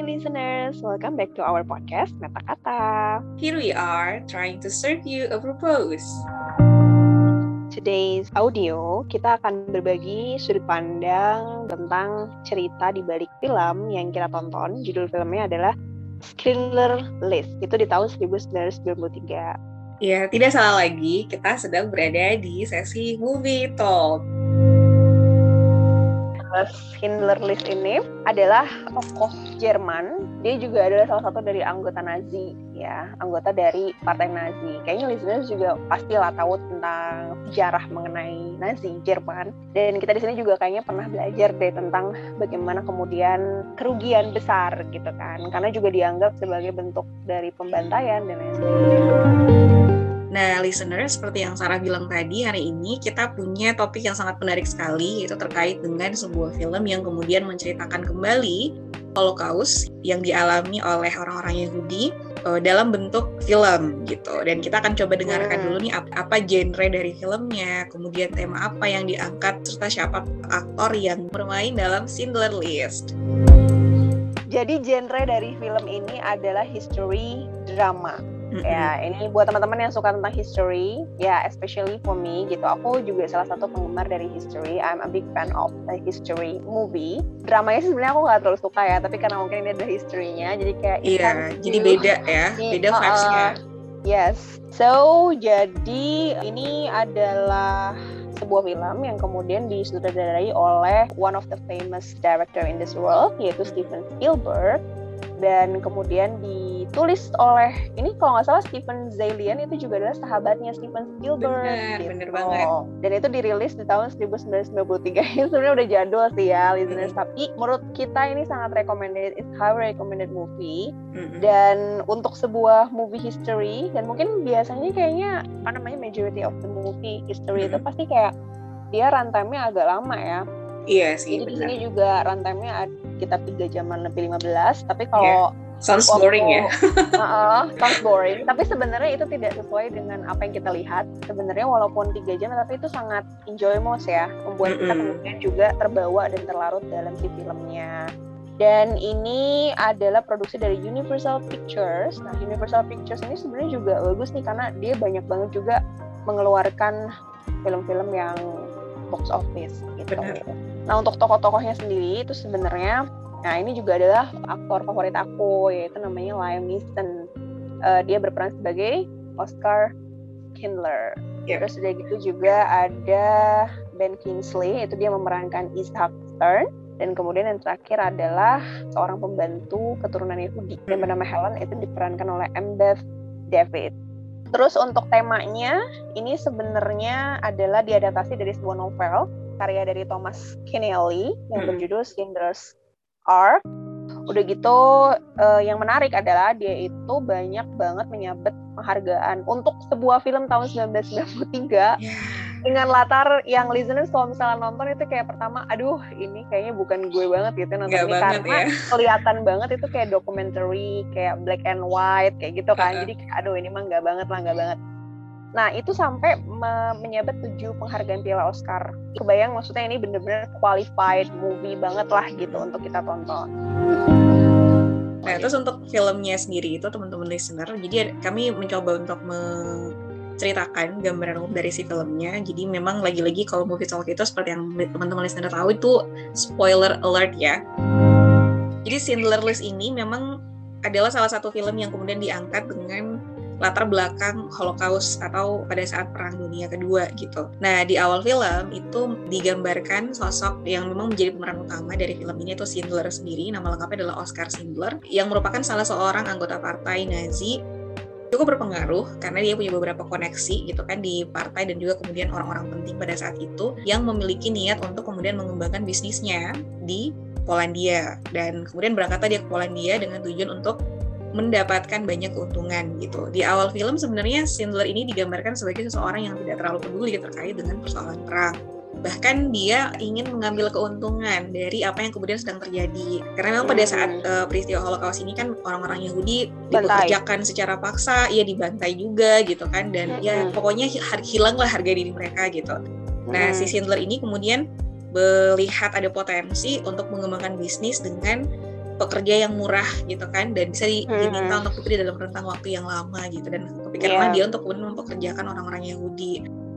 [0.00, 3.20] Hai listeners, welcome back to our podcast Meta Kata.
[3.36, 6.08] Here we are trying to serve you a purpose.
[7.68, 14.80] Today's audio, kita akan berbagi sudut pandang tentang cerita di balik film yang kita tonton.
[14.88, 15.76] Judul filmnya adalah
[16.24, 17.52] Schindler List.
[17.60, 20.00] Itu di tahun 1993.
[20.00, 24.24] Ya, tidak salah lagi, kita sedang berada di sesi movie talk.
[26.98, 30.28] Schindler List ini adalah tokoh Jerman.
[30.44, 34.82] Dia juga adalah salah satu dari anggota Nazi, ya, anggota dari partai Nazi.
[34.84, 39.52] Kayaknya listeners juga pasti lah tahu tentang sejarah mengenai Nazi Jerman.
[39.76, 45.10] Dan kita di sini juga kayaknya pernah belajar deh tentang bagaimana kemudian kerugian besar gitu
[45.14, 49.69] kan, karena juga dianggap sebagai bentuk dari pembantaian dan lain sebagainya.
[50.30, 54.62] Nah, listener, seperti yang Sarah bilang tadi, hari ini kita punya topik yang sangat menarik
[54.62, 58.78] sekali, yaitu terkait dengan sebuah film yang kemudian menceritakan kembali
[59.18, 62.14] Holocaust yang dialami oleh orang-orang Yahudi
[62.46, 64.46] uh, dalam bentuk film gitu.
[64.46, 68.86] Dan kita akan coba dengarkan dulu nih apa, apa genre dari filmnya, kemudian tema apa
[68.86, 70.22] yang diangkat, serta siapa
[70.54, 73.18] aktor yang bermain dalam Schindler List.
[74.46, 78.66] Jadi genre dari film ini adalah history drama Mm-hmm.
[78.66, 82.66] Ya, ini buat teman-teman yang suka tentang history, ya especially for me gitu.
[82.66, 84.82] Aku juga salah satu penggemar dari history.
[84.82, 87.22] I'm a big fan of the history movie.
[87.46, 90.72] Dramanya sih sebenarnya aku nggak terlalu suka ya, tapi karena mungkin ini ada history-nya, jadi
[90.82, 93.46] kayak Iya, yeah, jadi beda ya, beda uh, vibes-nya.
[94.02, 94.36] Yes.
[94.74, 94.90] So,
[95.36, 97.94] jadi ini adalah
[98.40, 103.68] sebuah film yang kemudian disutradarai oleh one of the famous director in this world yaitu
[103.68, 104.80] Steven Spielberg
[105.44, 106.40] dan kemudian
[106.90, 111.62] ditulis oleh ini kalau nggak salah Steven Zaillian itu juga adalah sahabatnya Steven Spielberg.
[111.62, 112.10] Bener, gitu.
[112.10, 112.66] bener banget.
[112.98, 114.74] Dan itu dirilis di tahun 1993.
[115.38, 117.14] Ini sebenarnya udah jadul sih ya, listeners.
[117.14, 117.22] Mm-hmm.
[117.22, 120.90] Tapi menurut kita ini sangat recommended, it's highly recommended movie.
[121.14, 121.38] Mm-hmm.
[121.38, 127.22] Dan untuk sebuah movie history dan mungkin biasanya kayaknya apa namanya majority of the movie
[127.30, 127.78] history mm-hmm.
[127.78, 128.34] itu pasti kayak
[128.90, 130.40] dia runtime-nya agak lama ya.
[130.90, 131.38] Iya sih.
[131.38, 132.90] Jadi di sini juga runtime-nya
[133.22, 135.59] kita tiga jaman lebih 15 tapi kalau yeah.
[135.86, 136.68] Sounds boring ya.
[137.16, 138.44] uh, uh, sounds boring.
[138.44, 141.08] Tapi sebenarnya itu tidak sesuai dengan apa yang kita lihat.
[141.24, 144.80] Sebenarnya walaupun tiga jam, tapi itu sangat enjoyable ya, membuat mm -hmm.
[144.84, 148.12] kita kemudian juga terbawa dan terlarut dalam si filmnya.
[148.60, 152.20] Dan ini adalah produksi dari Universal Pictures.
[152.20, 155.80] Nah, Universal Pictures ini sebenarnya juga bagus nih karena dia banyak banget juga
[156.28, 157.08] mengeluarkan
[157.64, 158.36] film-film yang
[159.08, 160.12] box office gitu.
[160.12, 160.44] Benar.
[160.86, 163.04] Nah untuk tokoh-tokohnya sendiri itu sebenarnya,
[163.40, 167.28] nah ini juga adalah aktor favorit aku yaitu namanya Liam Neeson.
[167.80, 169.08] Uh, dia berperan sebagai
[169.40, 169.96] Oscar
[170.52, 171.16] Kindler.
[171.48, 171.56] Yep.
[171.64, 173.26] Terus udah gitu juga ada
[173.96, 176.68] Ben Kingsley, itu dia memerankan Ishak Stern.
[177.00, 178.60] Dan kemudian yang terakhir adalah
[178.92, 182.76] seorang pembantu keturunan Yahudi yang bernama Helen itu diperankan oleh M.
[182.76, 183.00] Beth
[183.48, 183.96] David.
[184.52, 185.80] Terus untuk temanya
[186.12, 191.68] ini sebenarnya adalah diadaptasi dari sebuah novel karya dari Thomas Keneally yang hmm.
[191.72, 192.76] berjudul Schindler's
[193.30, 193.62] Ark.
[194.26, 194.78] Udah gitu
[195.38, 201.50] uh, yang menarik adalah dia itu banyak banget menyabet penghargaan untuk sebuah film tahun 1993
[201.70, 201.94] yeah.
[202.62, 207.26] dengan latar yang listeners kalau misalnya nonton itu kayak pertama aduh ini kayaknya bukan gue
[207.26, 208.66] banget gitu nonton ini karena ya.
[208.92, 212.94] kelihatan banget itu kayak documentary kayak black and white kayak gitu kan.
[212.94, 213.02] Uh -uh.
[213.06, 214.78] Jadi aduh ini mah nggak banget lah nggak banget
[215.50, 218.94] Nah, itu sampai me menyabet tujuh penghargaan Piala Oscar.
[219.18, 223.50] Kebayang maksudnya ini bener-bener qualified movie banget lah gitu untuk kita tonton.
[225.20, 231.52] Nah, terus untuk filmnya sendiri itu teman-teman listener, jadi kami mencoba untuk menceritakan gambaran umum
[231.52, 232.38] dari si filmnya.
[232.40, 237.34] Jadi memang lagi-lagi kalau movie talk itu seperti yang teman-teman listener tahu itu spoiler alert
[237.36, 237.60] ya.
[238.86, 240.40] Jadi Schindler List ini memang
[240.80, 243.20] adalah salah satu film yang kemudian diangkat dengan
[243.60, 247.52] latar belakang Holocaust atau pada saat Perang Dunia Kedua gitu.
[247.60, 252.56] Nah di awal film itu digambarkan sosok yang memang menjadi pemeran utama dari film ini
[252.56, 253.52] itu Schindler sendiri.
[253.52, 257.60] Nama lengkapnya adalah Oscar Schindler yang merupakan salah seorang anggota partai Nazi
[258.30, 262.70] cukup berpengaruh karena dia punya beberapa koneksi gitu kan di partai dan juga kemudian orang-orang
[262.70, 266.54] penting pada saat itu yang memiliki niat untuk kemudian mengembangkan bisnisnya
[266.86, 267.10] di
[267.42, 270.78] Polandia dan kemudian berangkatlah dia ke Polandia dengan tujuan untuk
[271.30, 273.30] mendapatkan banyak keuntungan gitu.
[273.30, 277.78] Di awal film sebenarnya Schindler ini digambarkan sebagai seseorang yang tidak terlalu peduli terkait dengan
[277.78, 278.56] persoalan perang.
[279.00, 283.22] Bahkan dia ingin mengambil keuntungan dari apa yang kemudian sedang terjadi.
[283.38, 288.42] Karena memang pada saat uh, peristiwa Holocaust ini kan orang-orang Yahudi dipekerjakan secara paksa, ya
[288.42, 290.26] dibantai juga gitu kan dan hmm.
[290.26, 290.90] ya pokoknya
[291.22, 292.76] hilanglah harga diri mereka gitu.
[293.30, 294.66] Nah, si Schindler ini kemudian
[295.14, 298.46] melihat ada potensi untuk mengembangkan bisnis dengan
[299.00, 301.24] pekerja yang murah gitu kan dan bisa di- Hmm.
[301.24, 304.34] diminta untuk bekerja dalam rentang waktu yang lama gitu dan kepikiran Iya.
[304.36, 306.32] dia untuk kemudian mempekerjakan orang-orang Yahudi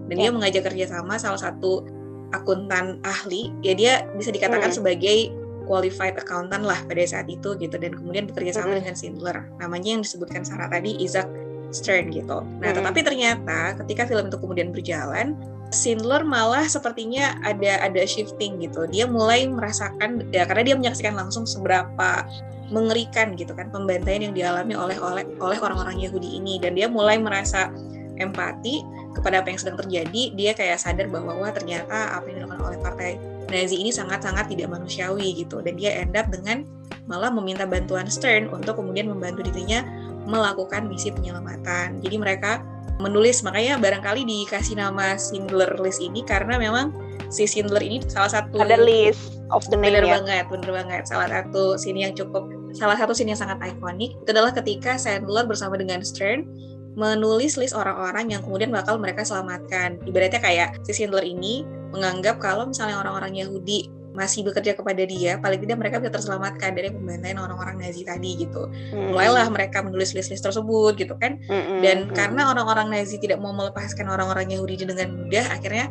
[0.08, 0.22] dan Iya.
[0.24, 1.84] dia mengajak kerjasama salah satu
[2.32, 4.78] akuntan ahli ya dia bisa dikatakan Hmm.
[4.80, 5.18] sebagai
[5.64, 8.80] qualified accountant lah pada saat itu gitu dan kemudian bekerja sama Hmm.
[8.84, 11.28] dengan Schindler namanya yang disebutkan Sarah tadi Isaac
[11.70, 12.78] Stern gitu nah Hmm.
[12.80, 15.36] tetapi ternyata ketika film itu kemudian berjalan
[15.74, 18.86] Schindler malah sepertinya ada ada shifting gitu.
[18.88, 22.24] Dia mulai merasakan ya karena dia menyaksikan langsung seberapa
[22.72, 27.20] mengerikan gitu kan pembantaian yang dialami oleh oleh oleh orang-orang Yahudi ini dan dia mulai
[27.20, 27.70] merasa
[28.18, 28.86] empati
[29.18, 30.24] kepada apa yang sedang terjadi.
[30.38, 33.12] Dia kayak sadar bahwa wah ternyata apa yang dilakukan oleh partai
[33.52, 36.66] Nazi ini sangat-sangat tidak manusiawi gitu dan dia end up dengan
[37.06, 39.84] malah meminta bantuan Stern untuk kemudian membantu dirinya
[40.26, 42.00] melakukan misi penyelamatan.
[42.02, 42.64] Jadi mereka
[43.02, 43.42] menulis.
[43.42, 46.94] Makanya barangkali dikasih nama Schindler List ini karena memang
[47.34, 50.14] si Schindler ini salah satu Ada list of the name bener ya.
[50.22, 51.04] banget bener banget.
[51.10, 54.14] Salah satu scene yang cukup salah satu scene yang sangat ikonik.
[54.22, 56.46] Itu adalah ketika Sandler bersama dengan Stern
[56.94, 59.98] menulis list orang-orang yang kemudian bakal mereka selamatkan.
[60.06, 65.58] Ibaratnya kayak si Schindler ini menganggap kalau misalnya orang-orang Yahudi masih bekerja kepada dia, paling
[65.58, 68.70] tidak mereka bisa terselamatkan dari pembantaian orang-orang Nazi tadi gitu.
[68.94, 69.10] Hmm.
[69.10, 71.82] Mulailah mereka menulis list-list tersebut gitu kan, Mm-mm.
[71.82, 75.90] dan karena orang-orang Nazi tidak mau melepaskan orang-orang Yahudi dengan mudah, akhirnya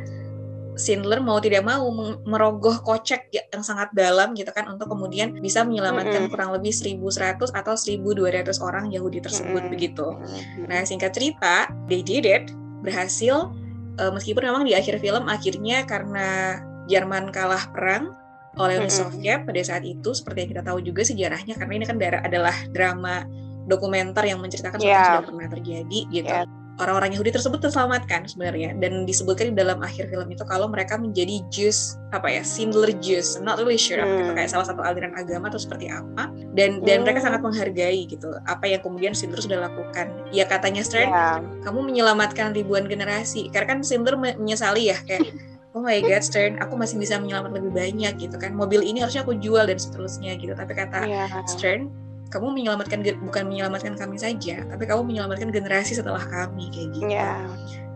[0.72, 1.84] Schindler mau tidak mau
[2.24, 6.32] merogoh kocek ya- yang sangat dalam gitu kan untuk kemudian bisa menyelamatkan Mm-mm.
[6.32, 9.72] kurang lebih 1.100 atau 1.200 orang Yahudi tersebut Mm-mm.
[9.74, 10.16] begitu.
[10.64, 12.48] Nah singkat cerita, they did it,
[12.80, 13.52] berhasil
[14.00, 16.56] eh, meskipun memang di akhir film akhirnya karena
[16.92, 18.12] Jerman kalah perang
[18.60, 18.92] oleh Uni.
[18.92, 23.24] Soviet pada saat itu seperti yang kita tahu juga sejarahnya karena ini kan adalah drama
[23.64, 25.16] dokumenter yang menceritakan sesuatu yang Yeah.
[25.16, 26.28] sudah pernah terjadi gitu.
[26.28, 26.44] Yeah.
[26.80, 31.44] Orang-orang Yahudi tersebut terselamatkan sebenarnya dan disebutkan di dalam akhir film itu kalau mereka menjadi
[31.52, 34.36] Jews apa ya Schindler Jews, I'm not really sure apa gitu, Hmm.
[34.40, 37.28] kayak salah satu aliran agama atau seperti apa dan dan mereka Hmm.
[37.28, 40.16] sangat menghargai gitu apa yang kemudian Schindler sudah lakukan.
[40.32, 41.44] Ya katanya Stern Ya.
[41.60, 43.52] kamu menyelamatkan ribuan generasi.
[43.52, 45.28] Karena kan Schindler me- menyesali ya kayak
[45.72, 48.52] oh my god Stern, aku masih bisa menyelamatkan lebih banyak gitu kan.
[48.52, 50.52] Mobil ini harusnya aku jual dan seterusnya gitu.
[50.52, 51.26] Tapi kata Ya.
[51.48, 51.88] Stern,
[52.32, 57.12] kamu menyelamatkan bukan menyelamatkan kami saja, tapi kamu menyelamatkan generasi setelah kami kayak gitu.
[57.12, 57.44] Ya.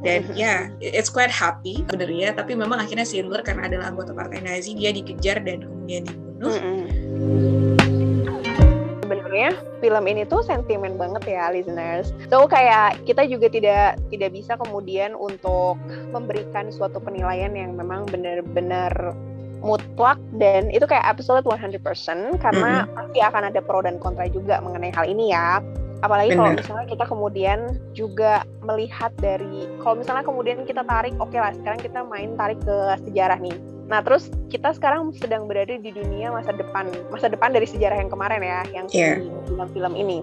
[0.05, 4.77] Dan ya, it's quite happy sebenarnya, tapi memang akhirnya Schindler karena adalah anggota partai Nazi,
[4.77, 6.53] dia dikejar dan kemudian dibunuh.
[6.53, 7.66] Mm-mm.
[9.37, 12.09] Sebenarnya film ini tuh sentimen banget ya listeners.
[12.33, 15.77] So kayak kita juga tidak tidak bisa kemudian untuk
[16.09, 19.13] memberikan suatu penilaian yang memang benar-benar
[19.61, 21.85] mutlak dan itu kayak absolute 100%
[22.41, 25.61] karena pasti akan ada pro dan kontra juga mengenai hal ini ya.
[26.01, 27.59] Apalagi kalau misalnya kita kemudian
[27.93, 32.77] juga melihat dari kalau misalnya kemudian kita tarik oke lah sekarang kita main tarik ke
[33.05, 33.76] sejarah nih.
[33.87, 38.11] Nah, terus kita sekarang sedang berada di dunia masa depan, masa depan dari sejarah yang
[38.11, 39.23] kemarin ya, yang Iya.
[39.23, 40.19] di film-film ini.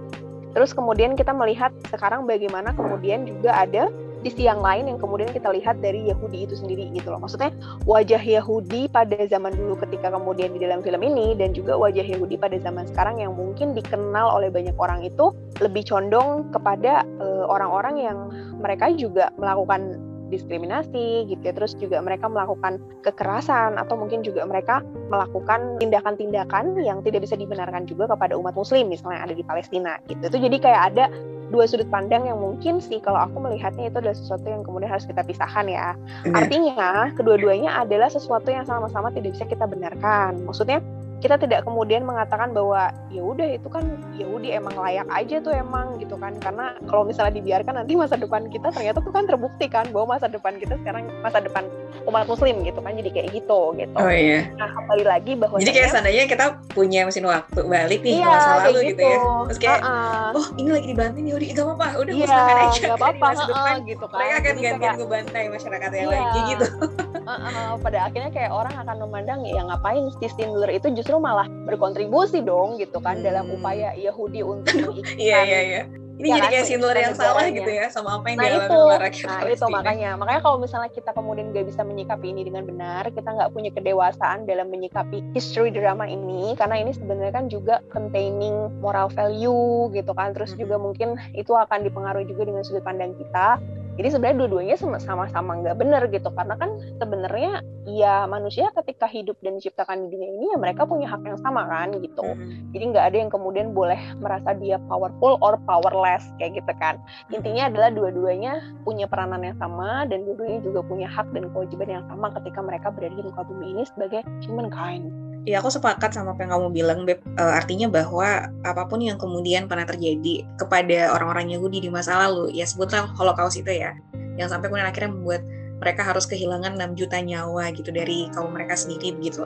[0.54, 3.90] Terus kemudian kita melihat sekarang bagaimana kemudian juga ada
[4.24, 7.20] sisi yang lain yang kemudian kita lihat dari Yahudi itu sendiri gitu loh.
[7.20, 7.52] Maksudnya
[7.84, 12.40] wajah Yahudi pada zaman dulu ketika kemudian di dalam film ini dan juga wajah Yahudi
[12.40, 17.96] pada zaman sekarang yang mungkin dikenal oleh banyak orang itu lebih condong kepada eh, orang-orang
[18.00, 18.18] yang
[18.64, 20.00] mereka juga melakukan
[20.34, 21.54] diskriminasi gitu ya.
[21.54, 24.82] Terus juga mereka melakukan kekerasan atau mungkin juga mereka
[25.14, 29.92] melakukan tindakan-tindakan yang tidak bisa dibenarkan juga kepada umat muslim misalnya yang ada di Palestina
[30.10, 30.26] gitu.
[30.28, 31.06] Itu jadi kayak ada
[31.54, 35.06] dua sudut pandang yang mungkin sih kalau aku melihatnya itu adalah sesuatu yang kemudian harus
[35.06, 35.94] kita pisahkan ya.
[36.26, 36.34] Benar.
[36.42, 40.42] artinya kedua-duanya adalah sesuatu yang sama-sama tidak bisa kita benarkan.
[40.50, 40.82] Maksudnya
[41.24, 45.96] kita tidak kemudian mengatakan bahwa ya udah itu kan Yahudi emang layak aja tuh emang
[45.96, 49.88] gitu kan karena kalau misalnya dibiarkan nanti masa depan kita ternyata tuh kan terbukti kan
[49.96, 51.64] bahwa masa depan kita sekarang masa depan
[52.04, 54.52] umat muslim gitu kan jadi kayak gitu gitu Oh iya.
[54.60, 58.52] nah kembali lagi bahwa Jadi kayak seandainya kita punya mesin waktu balik nih iya, masa
[58.68, 59.04] lalu gitu.
[59.08, 59.18] ya.
[59.48, 60.36] Terus kayak Uh-uh.
[60.36, 63.24] oh ini lagi dibantai nih Yahudi gak apa-apa udah iya musnahkan aja kan, apa-apa di
[63.24, 66.12] masa depan gitu kan mereka akan Jadi gantian ngebantai masyarakat yang Iya.
[66.12, 66.48] lain kayak
[67.24, 71.48] gitu uh-uh, pada akhirnya kayak orang akan memandang ya ngapain si Schindler itu justru malah
[71.64, 73.58] berkontribusi dong gitu kan dalam Hmm.
[73.58, 77.90] upaya Yahudi untuk iya iya iya ini Ya jadi kayak Schindler yang salah gitu ya
[77.90, 79.74] sama apa yang Nah dialami itu, oleh rakyat nah itu Palestina.
[79.74, 83.74] makanya, makanya kalau misalnya kita kemudian nggak bisa menyikapi ini dengan benar, kita nggak punya
[83.74, 90.14] kedewasaan dalam menyikapi history drama ini, karena ini sebenarnya kan juga containing moral value gitu
[90.14, 90.60] kan, terus Mhm.
[90.62, 93.58] juga mungkin itu akan dipengaruhi juga dengan sudut pandang kita.
[93.94, 99.36] Jadi sebenarnya dua-duanya sama- sama-sama nggak benar gitu, karena kan sebenarnya ya manusia ketika hidup
[99.44, 102.24] dan diciptakan di dunia ini ya mereka punya hak yang sama kan gitu.
[102.24, 102.74] Mhm.
[102.74, 106.98] Jadi nggak ada yang kemudian boleh merasa dia powerful or powerless kayak gitu kan.
[107.30, 112.06] Intinya adalah dua-duanya punya peranan yang sama dan dua-duanya juga punya hak dan kewajiban yang
[112.10, 115.23] sama ketika mereka berada di muka bumi ini sebagai humankind.
[115.44, 117.20] Ya aku sepakat sama apa yang kamu bilang, Beb.
[117.36, 122.56] Uh, artinya bahwa apa pun yang kemudian pernah terjadi kepada orang-orang Yahudi di masa lalu,
[122.56, 123.92] ya sebutlah Holocaust itu ya,
[124.40, 125.44] yang sampai kemudian akhirnya membuat
[125.84, 129.44] mereka harus kehilangan 6 juta nyawa gitu dari kaum mereka sendiri begitu.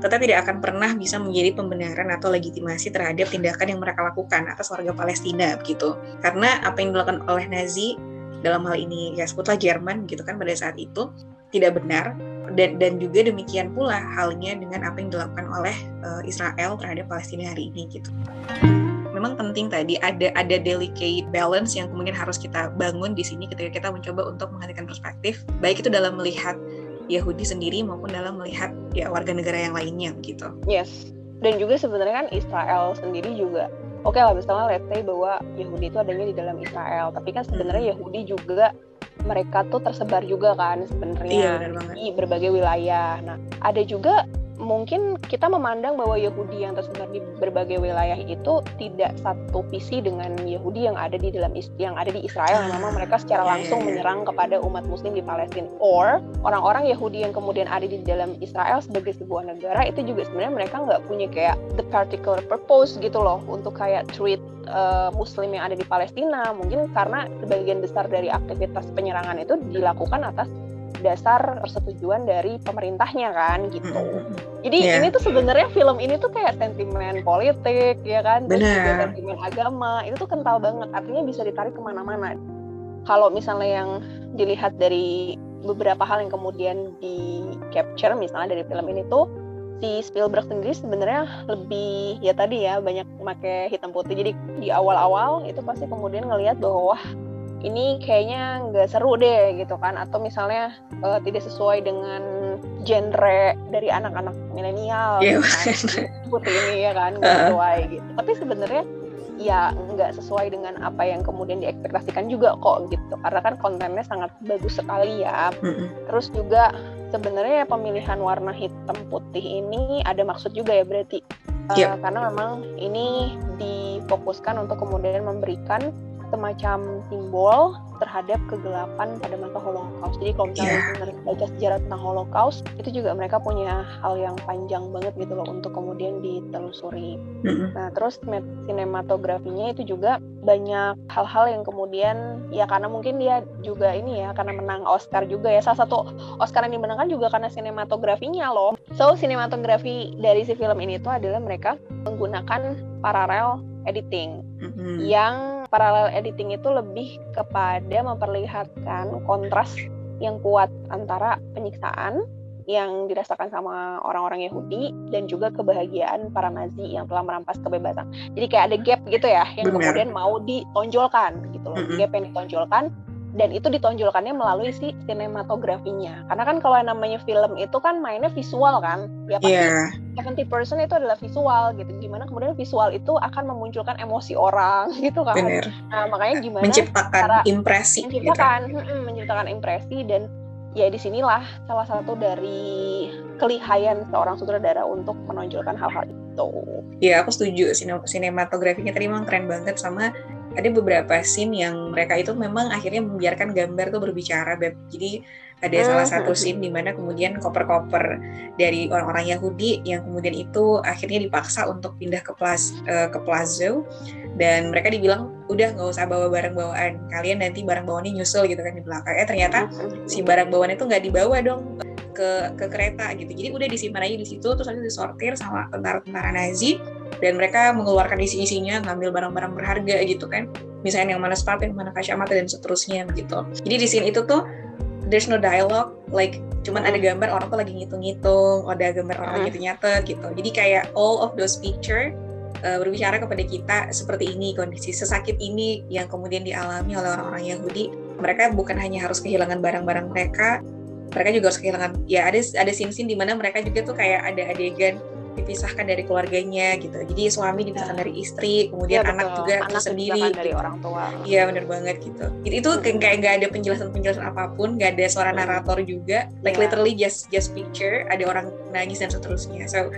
[0.00, 4.70] Tetapi tidak akan pernah bisa menjadi pembenaran atau legitimasi terhadap tindakan yang mereka lakukan atas
[4.70, 5.98] warga Palestina begitu.
[6.22, 7.98] Karena apa yang dilakukan oleh Nazi
[8.40, 11.12] dalam hal ini ya sebutlah Jerman gitu kan pada saat itu
[11.52, 12.16] tidak benar
[12.54, 17.50] dan, dan juga demikian pula halnya dengan apa yang dilakukan oleh uh, Israel terhadap Palestina
[17.50, 18.10] hari ini gitu.
[19.10, 23.68] Memang penting tadi ada ada delicate balance yang kemudian harus kita bangun di sini ketika
[23.82, 26.56] kita mencoba untuk menghadirkan perspektif baik itu dalam melihat
[27.10, 30.54] Yahudi sendiri maupun dalam melihat ya warga negara yang lainnya gitu.
[30.70, 31.10] Yes.
[31.40, 33.72] Dan juga sebenarnya kan Israel sendiri juga
[34.04, 37.44] oke okay lah misalnya let's say bahwa Yahudi itu adanya di dalam Israel, tapi kan
[37.44, 37.92] sebenarnya hmm.
[37.96, 38.66] Yahudi juga
[39.24, 41.52] mereka tuh tersebar juga kan sebenarnya iya,
[41.92, 43.20] di berbagai wilayah.
[43.20, 44.24] Nah, ada juga
[44.70, 50.38] mungkin kita memandang bahwa Yahudi yang tersebar di berbagai wilayah itu tidak satu visi dengan
[50.46, 51.50] Yahudi yang ada di dalam
[51.82, 53.90] yang ada di Israel yang memang mereka secara iya, langsung iya, iya.
[53.98, 55.66] menyerang kepada umat Muslim di Palestina.
[55.82, 60.54] Or orang-orang Yahudi yang kemudian ada di dalam Israel sebagai sebuah negara itu juga sebenarnya
[60.54, 64.38] mereka nggak punya kayak the particular purpose gitu loh untuk kayak treat
[64.70, 66.54] uh, Muslim yang ada di Palestina.
[66.54, 70.46] Mungkin karena sebagian besar dari aktivitas penyerangan itu dilakukan atas
[71.00, 74.24] dasar persetujuan dari pemerintahnya kan gitu.
[74.60, 74.98] Jadi yeah.
[75.00, 80.04] ini tuh sebenarnya film ini tuh kayak sentimen politik ya kan, terus juga sentimen agama
[80.04, 80.88] itu tuh kental banget.
[80.92, 82.36] Artinya bisa ditarik ke mana-mana.
[83.08, 83.90] Kalau misalnya yang
[84.36, 89.28] dilihat dari beberapa hal yang kemudian di capture misalnya dari film ini tuh
[89.80, 95.48] si Spielberg sendiri sebenarnya lebih ya tadi ya banyak pakai hitam putih jadi di awal-awal
[95.48, 97.02] itu pasti kemudian ngelihat bahwa wah
[97.60, 99.96] ini kayaknya nggak seru deh gitu kan.
[100.00, 100.72] Atau misalnya
[101.04, 102.22] uh, tidak sesuai dengan
[102.84, 105.40] genre dari anak-anak milenial yeah.
[105.40, 105.76] kan?
[105.76, 108.08] seperti ini ya kan nggak sesuai gitu.
[108.16, 108.84] Tapi sebenarnya
[109.40, 113.14] ya nggak sesuai dengan apa yang kemudian diekspektasikan juga kok gitu.
[113.20, 115.52] Karena kan kontennya sangat bagus sekali ya.
[115.60, 116.08] Mm-hmm.
[116.08, 116.72] terus juga
[117.10, 121.20] sebenarnya pemilihan warna hitam putih ini ada maksud juga ya berarti.
[121.70, 125.94] Uh, karena memang ini difokuskan untuk kemudian memberikan
[126.30, 130.16] semacam simbol terhadap kegelapan pada masa Holocaust.
[130.24, 131.20] Jadi kalau misalnya yeah.
[131.28, 135.76] baca sejarah tentang Holocaust, itu juga mereka punya hal yang panjang banget gitu loh untuk
[135.76, 137.20] kemudian ditelusuri.
[137.44, 137.68] Mm-hmm.
[137.76, 138.16] Nah, terus
[138.66, 144.56] sinematografinya itu juga banyak hal-hal yang kemudian ya karena mungkin dia juga ini ya karena
[144.56, 145.60] menang Oscar juga ya.
[145.60, 146.08] Salah satu
[146.40, 148.80] Oscar yang dimenangkan juga karena sinematografinya loh.
[148.96, 151.76] So, sinematografi dari si film ini itu adalah mereka
[152.08, 154.96] menggunakan parallel editing mm-hmm.
[155.04, 159.72] yang parallel editing itu lebih kepada memperlihatkan kontras
[160.20, 162.26] yang kuat antara penyiksaan
[162.68, 168.06] yang dirasakan sama orang-orang Yahudi dan juga kebahagiaan para Nazi yang telah merampas kebebasan.
[168.38, 169.90] Jadi kayak ada gap gitu ya yang Benar.
[169.90, 171.78] kemudian mau ditonjolkan gitu loh.
[171.80, 171.98] Mm -hmm.
[171.98, 172.84] Gap yang ditonjolkan
[173.34, 178.30] dan itu ditonjolkannya melalui si sinematografinya karena kan kalau yang namanya film itu kan mainnya
[178.34, 179.86] visual kan ya pasti yeah.
[180.16, 185.38] 70% itu adalah visual gitu gimana kemudian visual itu akan memunculkan emosi orang gitu kan
[185.38, 185.66] Bener.
[185.90, 188.24] nah makanya gimana menciptakan cara impresi gitu.
[188.24, 188.94] menciptakan gitu.
[189.06, 190.26] menciptakan impresi dan
[190.74, 193.10] ya di sinilah salah satu dari
[193.42, 196.48] kelihayan seorang sutradara untuk menonjolkan hal-hal itu.
[197.02, 197.74] Ya aku setuju
[198.06, 200.14] sinematografinya tadi memang keren banget sama
[200.56, 204.74] ada beberapa scene yang mereka itu memang akhirnya membiarkan gambar tuh berbicara Beb.
[204.90, 205.22] Jadi
[205.60, 205.86] ada hmm.
[205.86, 208.18] salah satu scene di mana kemudian koper-koper
[208.56, 213.84] dari orang-orang Yahudi yang kemudian itu akhirnya dipaksa untuk pindah ke plas uh, ke plazo
[214.40, 218.64] dan mereka dibilang udah nggak usah bawa barang bawaan kalian nanti barang bawaannya nyusul gitu
[218.64, 219.14] kan di belakang.
[219.14, 219.68] Eh ternyata
[220.08, 221.76] si barang bawaan itu nggak dibawa dong
[222.16, 223.30] ke ke kereta gitu.
[223.30, 226.80] Jadi udah disimpan aja di situ terus nanti disortir sama tentara-tentara Nazi
[227.18, 230.46] dan mereka mengeluarkan isi-isinya ngambil barang-barang berharga gitu kan.
[230.86, 233.44] Misalnya yang mana sepatu yang mana kacamata dan seterusnya gitu.
[233.66, 234.46] Jadi di sini itu tuh
[235.10, 239.58] there's no dialogue like cuman ada gambar orang tuh lagi ngitung-ngitung ada gambar orang lagi
[239.58, 239.66] hmm.
[239.66, 240.26] nyatet gitu.
[240.30, 242.14] Jadi kayak all of those picture
[242.62, 247.84] uh, berbicara kepada kita seperti ini kondisi sesakit ini yang kemudian dialami oleh orang-orang Yahudi.
[248.20, 250.60] Mereka bukan hanya harus kehilangan barang-barang mereka
[251.10, 254.42] mereka juga harus kehilangan ya ada ada scene-scene di mana mereka juga tuh kayak ada
[254.54, 255.02] adegan
[255.36, 256.94] dipisahkan dari keluarganya gitu.
[256.94, 258.00] Jadi suami dipisahkan ya.
[258.02, 261.10] dari istri, kemudian ya, anak juga anak sendiri dari orang tua.
[261.22, 262.26] Iya benar banget gitu.
[262.42, 262.98] Itu, itu hmm.
[262.98, 266.30] kayak nggak ada penjelasan-penjelasan apa pun, nggak ada suara narator juga.
[266.42, 266.66] Like ya.
[266.66, 269.66] literally just just picture ada orang nangis dan seterusnya.
[269.70, 269.90] So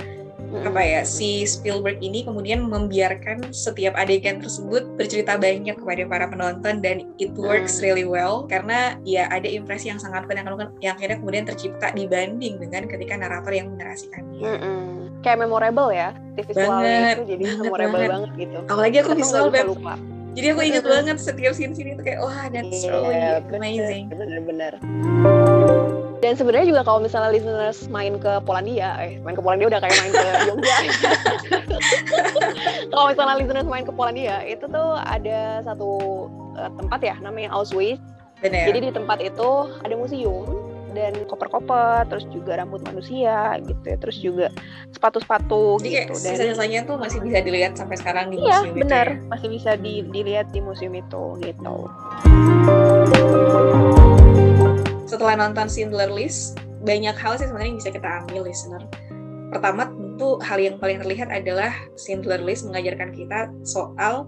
[0.60, 6.84] apa ya si Spielberg ini kemudian membiarkan setiap adegan tersebut bercerita banyak kepada para penonton
[6.84, 10.36] dan it works really well karena ya ada impresi yang sangat kuat
[10.84, 14.44] yang, akhirnya kemudian tercipta dibanding dengan ketika narator yang menarasikannya.
[14.44, 15.01] Mm-mm.
[15.22, 18.10] Kayak memorable ya, visualnya itu jadi banget, memorable banget.
[18.10, 18.58] banget gitu.
[18.66, 19.66] Apalagi aku visual Beb.
[19.70, 19.94] lupa.
[20.32, 23.20] Jadi aku inget banget setiap scene-scene itu kayak wah that's really
[23.52, 24.08] amazing.
[24.08, 24.80] Bener-bener.
[26.22, 29.96] Dan sebenarnya juga kalau misalnya listeners main ke Polandia, eh main ke Polandia udah kayak
[29.98, 30.76] main ke Jogja.
[32.94, 35.90] kalau misalnya listeners main ke Polandia, itu tuh ada satu
[36.56, 38.00] uh, tempat ya namanya Auschwitz.
[38.38, 38.70] Bener.
[38.70, 39.50] Jadi di tempat itu
[39.82, 40.61] ada museum
[40.92, 44.46] dan koper-koper, terus juga rambut manusia gitu ya, terus juga
[44.92, 46.14] sepatu-sepatu Jadi gitu.
[46.20, 49.16] Dan sisa-sisanya tuh masih bisa dilihat sampai sekarang di iya museum itu benar, ya.
[49.32, 51.76] masih bisa di- dilihat di museum itu gitu.
[55.12, 58.82] setelah nonton Schindler List, banyak hal sih sebenarnya yang bisa kita ambil listener.
[59.52, 61.68] Pertama tentu hal yang paling terlihat adalah
[62.00, 64.24] Schindler List mengajarkan kita soal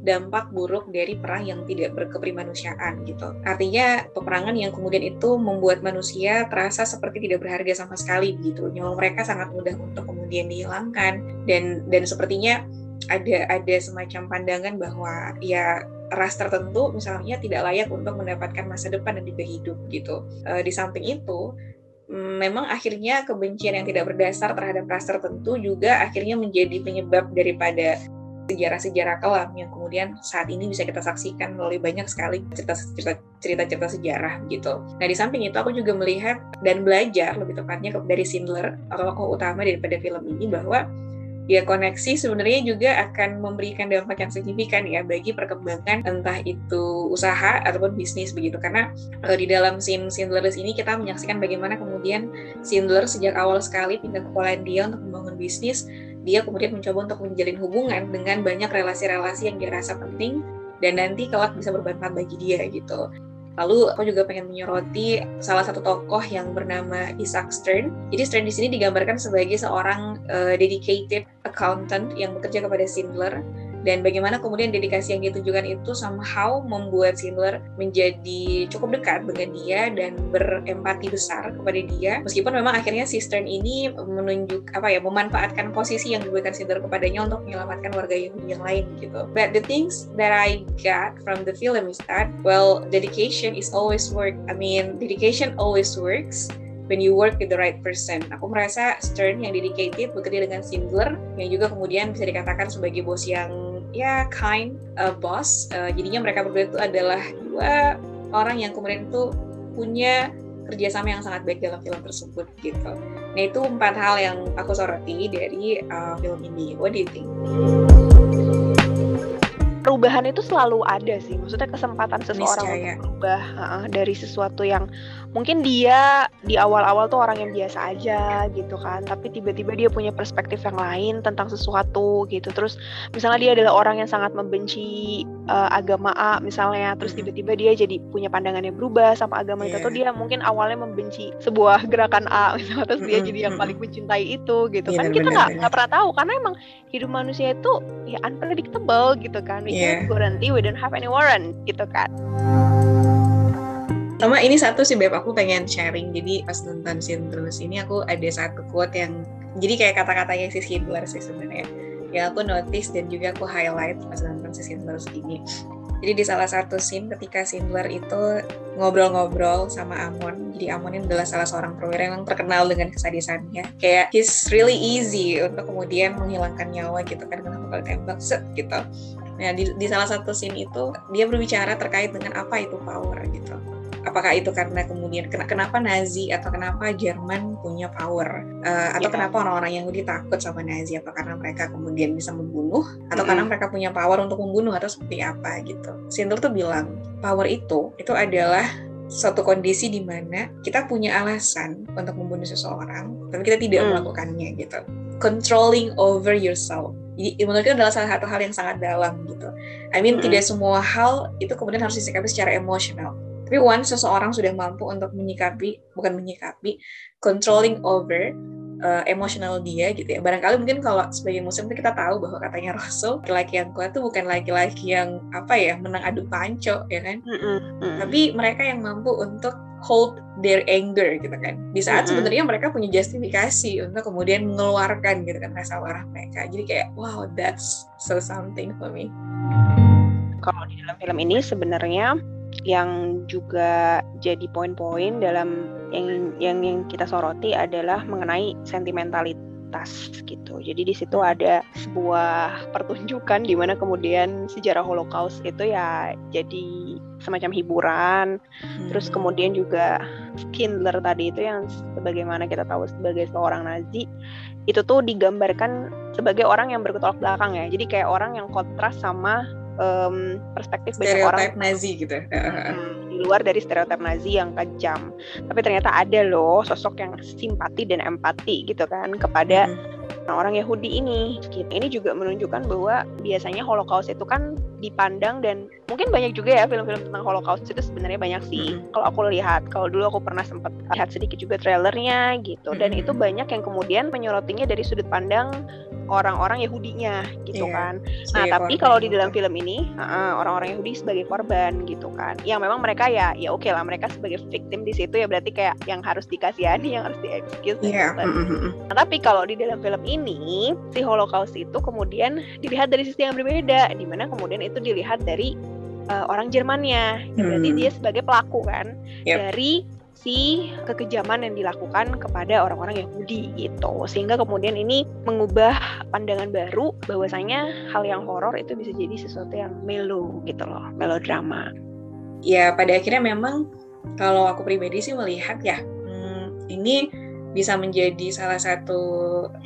[0.00, 3.36] dampak buruk dari perang yang tidak berkeprimanusiaan gitu.
[3.44, 8.72] Artinya peperangan yang kemudian itu membuat manusia terasa seperti tidak berharga sama sekali gitu.
[8.72, 12.64] Nyawa mereka sangat mudah untuk kemudian dihilangkan dan dan sepertinya
[13.12, 19.20] ada ada semacam pandangan bahwa ya ras tertentu misalnya tidak layak untuk mendapatkan masa depan
[19.20, 20.24] dan juga hidup gitu.
[20.48, 21.52] Eh, di samping itu
[22.10, 28.02] memang akhirnya kebencian yang tidak berdasar terhadap ras tertentu juga akhirnya menjadi penyebab daripada
[28.50, 34.82] sejarah-sejarah kelam yang kemudian saat ini bisa kita saksikan melalui banyak sekali cerita-cerita sejarah gitu.
[34.98, 39.38] Nah di samping itu aku juga melihat dan belajar lebih tepatnya dari Schindler atau tokoh
[39.38, 40.90] utama daripada film ini bahwa
[41.50, 47.58] ya koneksi sebenarnya juga akan memberikan dampak yang signifikan ya bagi perkembangan entah itu usaha
[47.66, 48.94] ataupun bisnis begitu karena
[49.26, 52.30] eh, di dalam scene Schindler List ini kita menyaksikan bagaimana kemudian
[52.62, 55.90] Schindler sejak awal sekali pindah ke Polandia untuk membangun bisnis
[56.24, 60.44] dia kemudian mencoba untuk menjalin hubungan dengan banyak relasi-relasi yang dia rasa penting
[60.84, 63.08] dan nanti kelak bisa bermanfaat bagi dia gitu.
[63.58, 67.92] Lalu aku juga pengen menyoroti salah satu tokoh yang bernama Isaac Stern.
[68.08, 73.44] Jadi Stern di sini digambarkan sebagai seorang uh, dedicated accountant yang bekerja kepada Schindler
[73.82, 79.80] dan bagaimana kemudian dedikasi yang ditujukan itu somehow membuat Schindler menjadi cukup dekat dengan dia
[79.92, 82.12] dan berempati besar kepada dia.
[82.24, 87.24] Meskipun memang akhirnya si Stern ini menunjuk apa ya memanfaatkan posisi yang diberikan Schindler kepadanya
[87.24, 89.24] untuk menyelamatkan warga Yahudi yang lain gitu.
[89.32, 94.12] But the things that I got from the film is that well dedication is always
[94.12, 94.36] work.
[94.48, 96.52] I mean dedication always works
[96.90, 98.26] when you work with the right person.
[98.34, 103.24] Aku merasa Stern yang dedicated bekerja dengan Schindler yang juga kemudian bisa dikatakan sebagai bos
[103.30, 105.70] yang ya kind uh, boss.
[105.74, 107.98] Uh, jadinya mereka berdua itu adalah dua
[108.30, 109.34] orang yang kemudian itu
[109.74, 110.30] punya
[110.70, 112.92] kerjasama yang sangat baik dalam film tersebut gitu.
[113.34, 116.78] Nah itu empat hal yang aku soroti dari uh, film ini.
[116.78, 117.26] What do you think?
[119.80, 121.40] perubahan itu selalu ada sih.
[121.40, 122.94] Maksudnya kesempatan seseorang Niscaya.
[122.94, 124.86] untuk berubah uh, dari sesuatu yang
[125.30, 130.10] mungkin dia di awal-awal tuh orang yang biasa aja gitu kan, tapi tiba-tiba dia punya
[130.10, 132.50] perspektif yang lain tentang sesuatu gitu.
[132.50, 132.74] Terus
[133.10, 138.02] misalnya dia adalah orang yang sangat membenci uh, agama A misalnya, terus tiba-tiba dia jadi
[138.10, 139.82] punya pandangan yang berubah sama agama itu Iya.
[139.82, 144.24] atau dia mungkin awalnya membenci sebuah gerakan A misalnya terus dia jadi yang paling mencintai
[144.34, 145.14] itu gitu Iya, kan.
[145.14, 146.54] Kita nggak nggak pernah tahu karena emang
[146.90, 147.72] hidup manusia itu
[148.04, 150.02] ya unpredictable gitu kan we Iya.
[150.02, 152.10] can't guarantee we don't have any warrant gitu kan
[154.20, 156.12] Sama ini satu sih Beb, aku pengen sharing.
[156.12, 159.24] Jadi pas nonton scene terus ini aku ada satu quote yang
[159.56, 161.64] jadi kayak kata-katanya si Schindler sih sebenarnya.
[162.12, 165.40] Yang aku notice dan juga aku highlight pas nonton si Schindler ini.
[166.04, 168.44] Jadi di salah satu scene ketika Schindler itu
[168.76, 170.52] ngobrol-ngobrol sama Amon.
[170.52, 173.72] Jadi Amon ini adalah salah seorang perwira yang terkenal dengan kesadisannya.
[173.80, 178.84] Kayak he's really easy untuk kemudian menghilangkan nyawa gitu kan kenapa kalau tembak set gitu.
[179.40, 183.59] Nah di, di salah satu scene itu dia berbicara terkait dengan apa itu power gitu
[184.00, 189.14] apakah itu karena kemudian ken- kenapa Nazi atau kenapa Jerman punya power Eh, atau Iya.
[189.16, 193.24] kenapa orang-orang Yahudi takut sama Nazi apa karena mereka kemudian bisa membunuh atau Mm-mm.
[193.24, 195.92] karena mereka punya power untuk membunuh atau seperti apa gitu.
[196.12, 198.68] Schindler tuh bilang power itu itu adalah
[199.08, 203.88] suatu kondisi di mana kita punya alasan untuk membunuh seseorang tapi kita tidak Mm.
[203.90, 204.78] melakukannya gitu.
[205.18, 206.92] Controlling over yourself.
[207.16, 209.48] Jadi menurut itu adalah salah satu hal yang sangat dalam gitu.
[209.92, 210.24] I mean Mm-mm.
[210.24, 213.12] tidak semua hal itu kemudian harus disikapi secara emosional.
[213.50, 216.78] Tapi once seseorang sudah mampu untuk menyikapi, bukan menyikapi,
[217.18, 218.30] controlling over
[218.78, 220.22] uh, emosional dia gitu ya.
[220.22, 224.00] Barangkali mungkin kalau sebagai muslim itu kita tahu bahwa katanya Rasul, laki-laki yang kuat itu
[224.06, 227.18] bukan laki-laki yang apa ya menang adu panco ya kan.
[227.26, 227.96] Mm-mm, mm.
[228.06, 232.20] Tapi mereka yang mampu untuk hold their anger gitu kan di saat mm-hmm.
[232.20, 237.24] sebenarnya mereka punya justifikasi untuk kemudian mengeluarkan gitu kan rasa marah mereka jadi kayak wow
[237.32, 239.08] that's so something for me
[240.44, 242.20] kalau di dalam film ini sebenarnya
[242.64, 250.58] yang juga jadi poin-poin dalam yang yang yang kita soroti adalah mengenai sentimentalitas gitu.
[250.60, 257.50] Jadi di situ ada sebuah pertunjukan di mana kemudian sejarah Holocaust itu ya jadi semacam
[257.54, 258.26] hiburan.
[258.60, 258.88] Hmm.
[258.90, 260.02] Terus kemudian juga
[260.36, 264.04] Schindler tadi itu yang sebagaimana kita tahu sebagai seorang Nazi
[264.68, 267.70] itu tuh digambarkan sebagai orang yang berketolak belakang ya.
[267.70, 269.46] Jadi kayak orang yang kontras sama
[269.80, 272.20] um, perspektif banyak orang Nazi gitu.
[272.30, 275.10] Hmm, di luar dari stereotip Nazi yang kejam.
[275.48, 280.30] Tapi ternyata ada loh sosok yang simpati dan empati gitu kan kepada hmm.
[280.30, 281.40] orang Yahudi ini.
[281.50, 287.10] Ini juga menunjukkan bahwa biasanya Holocaust itu kan dipandang dan mungkin banyak juga ya film-film
[287.10, 288.78] tentang Holocaust itu sebenarnya banyak sih.
[288.78, 288.86] Hmm.
[288.94, 292.76] Kalau aku lihat, kalau dulu aku pernah sempat lihat sedikit juga trailernya gitu.
[292.76, 293.00] Dan hmm.
[293.02, 295.50] itu banyak yang kemudian menyorotinya dari sudut pandang
[296.10, 297.94] orang-orang Yahudinya gitu yeah, kan.
[298.34, 302.34] Nah tapi kalau di dalam film ini uh, orang-orang Yahudi sebagai korban gitu kan.
[302.42, 305.54] Yang memang mereka ya ya oke okay lah mereka sebagai victim di situ ya berarti
[305.54, 307.80] kayak yang harus dikasihani, yang harus diexcuse.
[307.86, 308.18] Yeah.
[308.18, 308.74] Gitu.
[308.90, 313.38] Nah tapi kalau di dalam film ini si Holocaust itu kemudian dilihat dari sisi yang
[313.38, 315.54] berbeda, di mana kemudian itu dilihat dari
[316.10, 317.30] uh, orang Jermannya.
[317.38, 317.78] Berarti hmm.
[317.78, 319.38] dia sebagai pelaku kan yep.
[319.48, 319.86] dari
[320.20, 324.04] si kekejaman yang dilakukan kepada orang-orang Yahudi gitu.
[324.04, 329.72] Sehingga kemudian ini mengubah pandangan baru bahwasanya hal yang horor itu bisa jadi sesuatu yang
[329.80, 331.72] melo gitu loh, melodrama.
[332.44, 333.72] Ya, pada akhirnya memang
[334.20, 337.08] kalau aku pribadi sih melihat ya, hmm, ini
[337.50, 339.02] bisa menjadi salah satu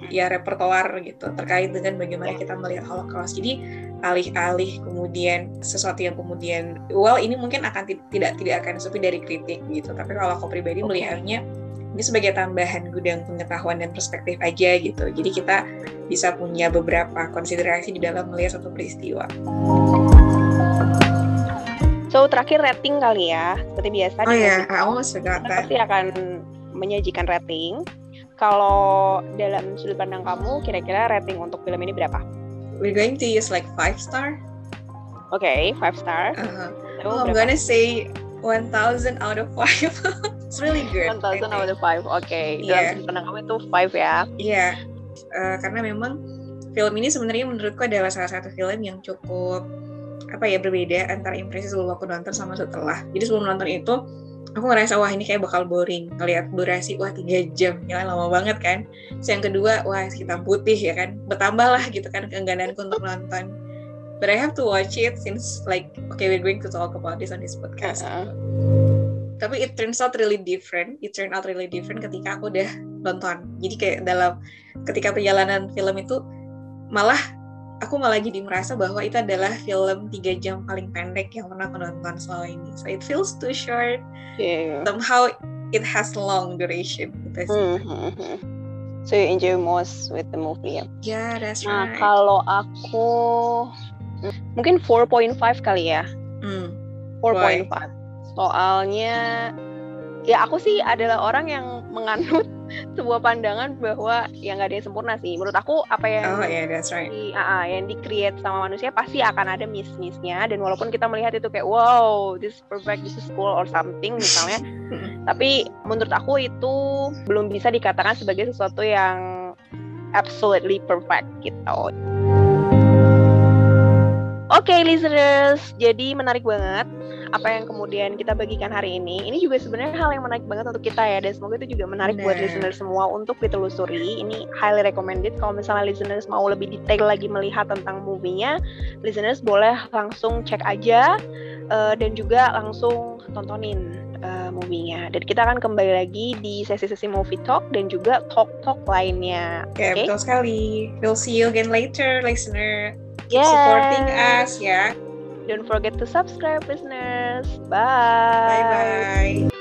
[0.09, 2.41] ya repertoar gitu terkait dengan bagaimana ya.
[2.41, 3.37] kita melihat Holocaust.
[3.37, 3.61] Jadi
[4.03, 9.63] alih-alih kemudian sesuatu yang kemudian well ini mungkin akan tidak tidak akan sepi dari kritik
[9.71, 9.95] gitu.
[9.95, 10.89] Tapi kalau aku pribadi okay.
[10.89, 11.39] melihatnya
[11.95, 15.15] ini sebagai tambahan gudang pengetahuan dan perspektif aja gitu.
[15.15, 15.63] Jadi kita
[16.11, 19.31] bisa punya beberapa konsiderasi di dalam melihat satu peristiwa.
[22.11, 24.19] So terakhir rating kali ya, seperti biasa.
[24.27, 24.75] Oh iya, yeah.
[24.75, 25.67] I almost forgot that.
[25.67, 26.05] Pasti akan
[26.75, 27.87] menyajikan rating.
[28.35, 32.19] Kalau dalam sudut pandang kamu, kira-kira rating untuk film ini berapa?
[32.79, 34.41] We're going to use like five star.
[35.33, 36.35] Oke, okay, five star.
[36.39, 36.71] Uh-huh.
[37.05, 38.09] Oh, I'm gonna say
[38.45, 39.67] 1000 out of 5.
[40.55, 41.11] It's really good.
[41.19, 42.07] 1000 out of 5.
[42.07, 42.63] Oke, okay.
[42.63, 42.95] yeah.
[42.95, 43.75] dalam pandang kamu itu 5 ya.
[43.91, 44.19] Iya.
[44.39, 44.73] Yeah.
[45.35, 46.23] Uh, karena memang
[46.79, 49.67] film ini sebenarnya menurutku adalah salah satu film yang cukup
[50.31, 53.03] apa ya berbeda antara impresi sebelum aku nonton sama setelah.
[53.11, 53.95] Jadi sebelum nonton itu
[54.55, 56.11] aku ngerasa wah ini kayak bakal boring.
[56.19, 57.83] Ngeliat durasi wah tiga jam.
[57.91, 58.79] Ya lama banget kan.
[59.21, 61.19] Terus yang kedua wah hitam putih ya kan.
[61.27, 63.51] Bertambah lah gitu kan keenggananku untuk nonton.
[64.23, 67.35] But I have to watch it since like okay we're going to talk about this
[67.35, 68.07] on this podcast.
[68.07, 69.05] Uh -huh.
[69.45, 70.97] tapi it turns out really different.
[71.05, 72.71] It turned out really different ketika aku udah
[73.05, 73.45] nonton.
[73.61, 74.41] Jadi kayak dalam
[74.89, 76.23] ketika perjalanan film itu
[76.89, 77.19] malah
[77.83, 81.79] aku malah jadi merasa bahwa itu adalah film tiga jam paling pendek yang pernah aku
[81.83, 82.71] nonton selama ini.
[82.79, 83.99] So it feels too short.
[84.39, 84.87] Yeah.
[84.87, 85.35] Somehow
[85.75, 87.11] it has long duration.
[87.31, 87.55] Gitu sih.
[87.55, 88.37] Mm -hmm.
[89.05, 90.89] So you enjoy most with the movie ya?
[91.05, 92.01] Yeah, that's nah, right.
[92.01, 93.09] kalau aku
[94.57, 96.09] mungkin 4.5 kali ya.
[96.41, 96.73] Mm.
[97.21, 97.69] 4.5.
[98.33, 99.17] Soalnya
[100.25, 102.49] ya aku sih adalah orang yang menganut
[102.95, 105.35] sebuah pandangan bahwa yang nggak ada yang sempurna sih.
[105.35, 107.11] Menurut aku apa yang oh, yeah, that's right.
[107.11, 111.35] di, uh, yang di create sama manusia pasti akan ada miss-missnya dan walaupun kita melihat
[111.35, 114.59] itu kayak wow this is perfect this is cool or something misalnya,
[115.29, 116.75] tapi menurut aku itu
[117.27, 119.53] belum bisa dikatakan sebagai sesuatu yang
[120.15, 121.91] absolutely perfect gitu.
[124.55, 126.87] Oke okay, listeners, jadi menarik banget
[127.35, 129.27] apa yang kemudian kita bagikan hari ini.
[129.27, 132.23] Ini juga sebenarnya hal yang menarik banget untuk kita ya, dan semoga itu juga menarik
[132.23, 132.31] Bener.
[132.31, 134.23] buat listeners semua untuk ditelusuri.
[134.23, 135.35] Ini highly recommended.
[135.43, 138.63] Kalau misalnya listeners mau lebih detail lagi melihat tentang movie-nya,
[139.03, 141.19] listeners boleh langsung cek aja
[141.75, 143.91] uh, dan juga langsung tontonin
[144.23, 145.11] uh, movie-nya.
[145.11, 149.67] Dan kita akan kembali lagi di sesi-sesi movie talk dan juga talk-talk lainnya.
[149.75, 150.07] Oke, okay, okay?
[150.07, 150.95] betul sekali.
[151.03, 152.95] We'll see you again later, listener.
[153.29, 153.49] Keep yes.
[153.49, 154.81] supporting us ya.
[155.49, 157.47] Don't forget to subscribe, listeners.
[157.69, 158.49] Bye.
[158.49, 159.54] Bye bye.